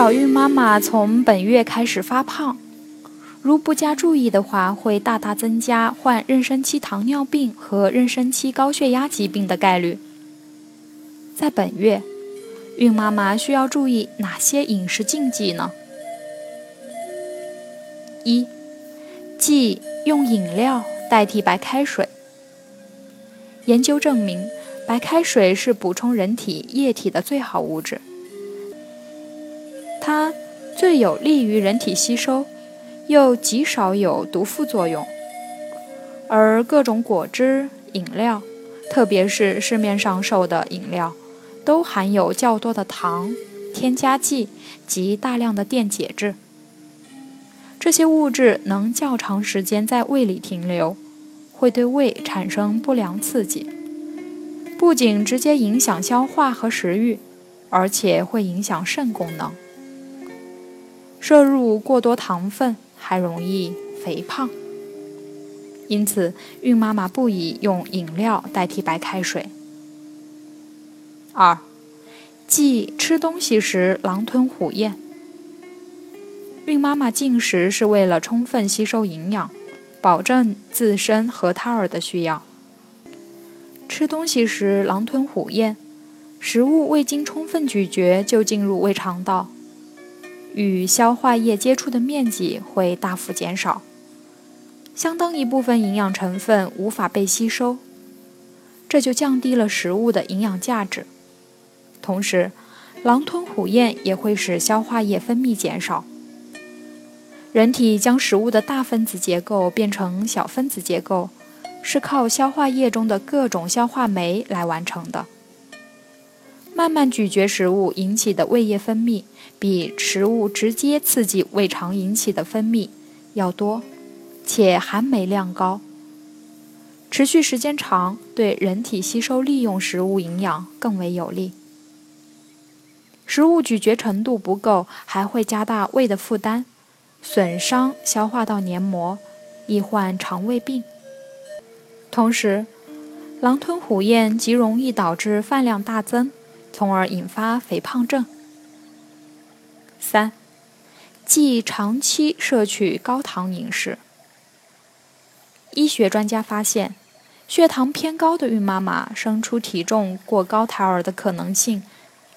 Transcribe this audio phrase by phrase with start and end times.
[0.00, 2.56] 小孕妈妈从本月开始发胖，
[3.42, 9.98] 如不加注意的话，会大大增加患妊娠期糖尿病和妊娠期高血压疾病的概率。
[11.36, 12.02] 在本月，
[12.78, 15.70] 孕妈妈需要注意哪些饮食禁忌呢？
[18.24, 18.46] 一、
[19.38, 22.08] 忌用饮料代替白开水。
[23.66, 24.48] 研究证明，
[24.88, 28.00] 白开水是补充人体液体的最好物质。
[30.00, 30.32] 它
[30.76, 32.46] 最有利于人体吸收，
[33.06, 35.06] 又极少有毒副作用。
[36.28, 38.42] 而各种果汁、饮料，
[38.90, 41.12] 特别是市面上售的饮料，
[41.64, 43.34] 都含有较多的糖、
[43.74, 44.48] 添加剂
[44.86, 46.34] 及大量的电解质。
[47.78, 50.96] 这些物质能较长时间在胃里停留，
[51.52, 53.68] 会对胃产生不良刺激，
[54.78, 57.18] 不仅直接影响消化和食欲，
[57.70, 59.50] 而且会影响肾功能。
[61.20, 63.72] 摄入过多糖分还容易
[64.02, 64.48] 肥胖，
[65.86, 66.32] 因此
[66.62, 69.50] 孕妈妈不宜用饮料代替白开水。
[71.32, 71.58] 二，
[72.48, 74.94] 忌吃东西时狼吞虎咽。
[76.66, 79.50] 孕妈妈进食是为了充分吸收营养，
[80.00, 82.42] 保证自身和胎儿的需要。
[83.88, 85.76] 吃东西时狼吞虎咽，
[86.38, 89.50] 食物未经充分咀嚼就进入胃肠道。
[90.54, 93.82] 与消化液接触的面积会大幅减少，
[94.94, 97.78] 相当一部分营养成分无法被吸收，
[98.88, 101.06] 这就降低了食物的营养价值。
[102.02, 102.50] 同时，
[103.02, 106.04] 狼吞虎咽也会使消化液分泌减少。
[107.52, 111.30] 人体将食物的大分子结构变成小分子结构，
[111.82, 115.26] 是靠消化液中的各种消化酶来完成的。
[116.80, 119.24] 慢慢咀嚼食物引起的胃液分泌，
[119.58, 122.88] 比食物直接刺激胃肠引起的分泌
[123.34, 123.82] 要多，
[124.46, 125.82] 且含酶量高。
[127.10, 131.52] 持续时间长，对人体吸收利用食物营养更为有利。
[133.26, 136.64] 食物咀嚼程度不够，还会加大胃的负担，
[137.20, 139.18] 损伤消化道黏膜，
[139.66, 140.82] 易患肠胃病。
[142.10, 142.64] 同时，
[143.42, 146.30] 狼吞虎咽极容易导致饭量大增。
[146.72, 148.24] 从而引发肥胖症。
[149.98, 150.32] 三，
[151.26, 153.98] 忌长期摄取高糖饮食。
[155.74, 156.94] 医学专家发现，
[157.46, 161.82] 血糖偏高的孕妈妈生出体重过高胎儿的可能性，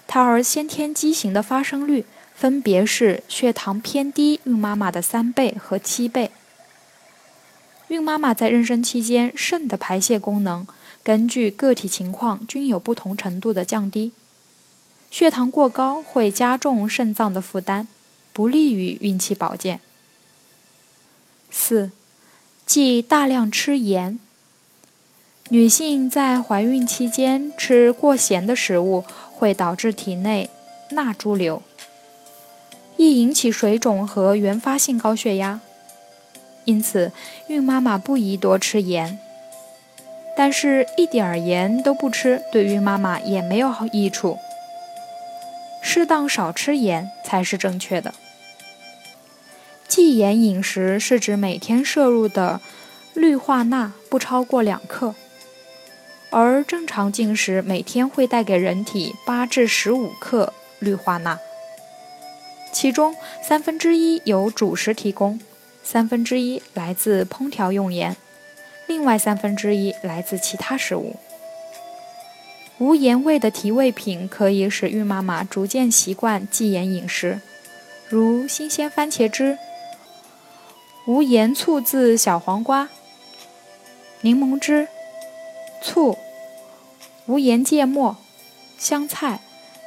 [0.08, 2.06] 胎儿先天畸形的发生率
[2.36, 6.32] 分别是血糖偏低孕妈妈的三倍和七倍。
[7.88, 10.68] 孕妈妈在妊娠期间，肾的排泄功能
[11.04, 14.12] 根据个体情况均有不同程度的降低。
[15.14, 17.86] 血糖过高会加重肾脏的负担，
[18.34, 19.80] 不利于孕期保健。
[21.52, 21.92] 四，
[22.66, 24.18] 忌大量吃盐。
[25.50, 29.04] 女性在怀孕期间吃过咸的食物，
[29.36, 30.50] 会导致体内
[30.90, 31.62] 钠潴留，
[32.98, 35.62] 易引起水肿和原发性高血压。
[36.66, 37.12] 因此，
[37.50, 39.20] 孕妈妈不宜多吃盐。
[40.36, 44.40] 但是，一点儿盐都不吃，对孕妈妈也没有好益处。
[45.84, 48.14] 适当少吃盐才是正确的。
[49.88, 52.60] 忌盐饮食是指每天摄入的
[53.14, 55.14] 氯化钠不超过两克，
[56.32, 61.38] 而正常进食每天会带给人体八至十五克氯化钠，
[62.72, 65.40] 其中三分之一由主食提供，
[65.84, 68.16] 三分之一来自烹调用盐，
[68.88, 71.18] 另外三分之一来自其他食物。
[72.84, 77.40] 无盐味的提味品可以使孕妈妈逐渐习惯忌盐饮食，
[78.10, 79.58] 如新鲜番茄汁、
[81.08, 82.90] 无盐醋渍小黄瓜、
[84.20, 84.90] 柠檬汁、
[85.82, 86.18] 醋、
[87.26, 88.18] 无盐芥末、
[88.78, 89.40] 香菜、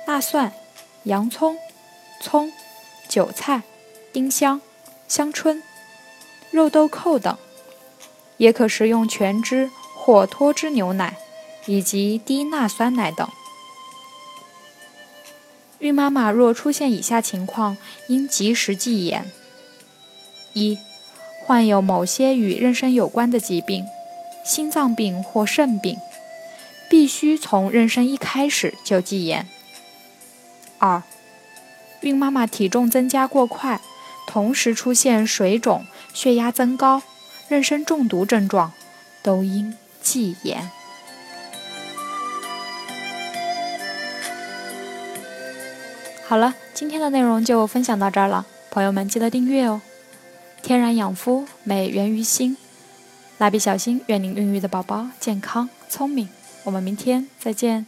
[0.07, 0.55] 大蒜、
[1.03, 1.59] 洋葱、
[2.23, 2.51] 葱、
[3.11, 3.61] 韭菜、
[4.11, 4.63] 丁香、
[5.07, 5.63] 香椿、
[6.51, 7.37] 肉豆蔻等，
[8.39, 11.19] 也可食用全脂或脱脂牛奶。
[11.67, 13.29] 以及低钠酸奶等。
[15.79, 17.77] 孕妈妈若出现以下情况，
[18.09, 19.31] 应及时忌盐：
[20.55, 20.79] 一、
[21.45, 23.85] 患有某些与妊娠有关的疾病，
[24.45, 25.99] 心脏病或肾病，
[26.89, 29.45] 必须从妊娠一开始就忌盐；
[30.79, 31.03] 二、
[32.01, 33.81] 孕妈妈体重增加过快，
[34.27, 35.85] 同时出现水肿、
[36.15, 37.03] 血压增高、
[37.51, 38.73] 妊娠中毒症状，
[39.23, 40.71] 都应忌盐。
[46.29, 49.81] 好了，今天的内容就分享到这儿了，朋友们记得订阅哦。
[50.61, 52.57] 天然养肤，美源于心。
[53.39, 56.29] 蜡笔小新，愿您孕育的宝宝健康聪明。
[56.65, 57.87] 我们明天再见。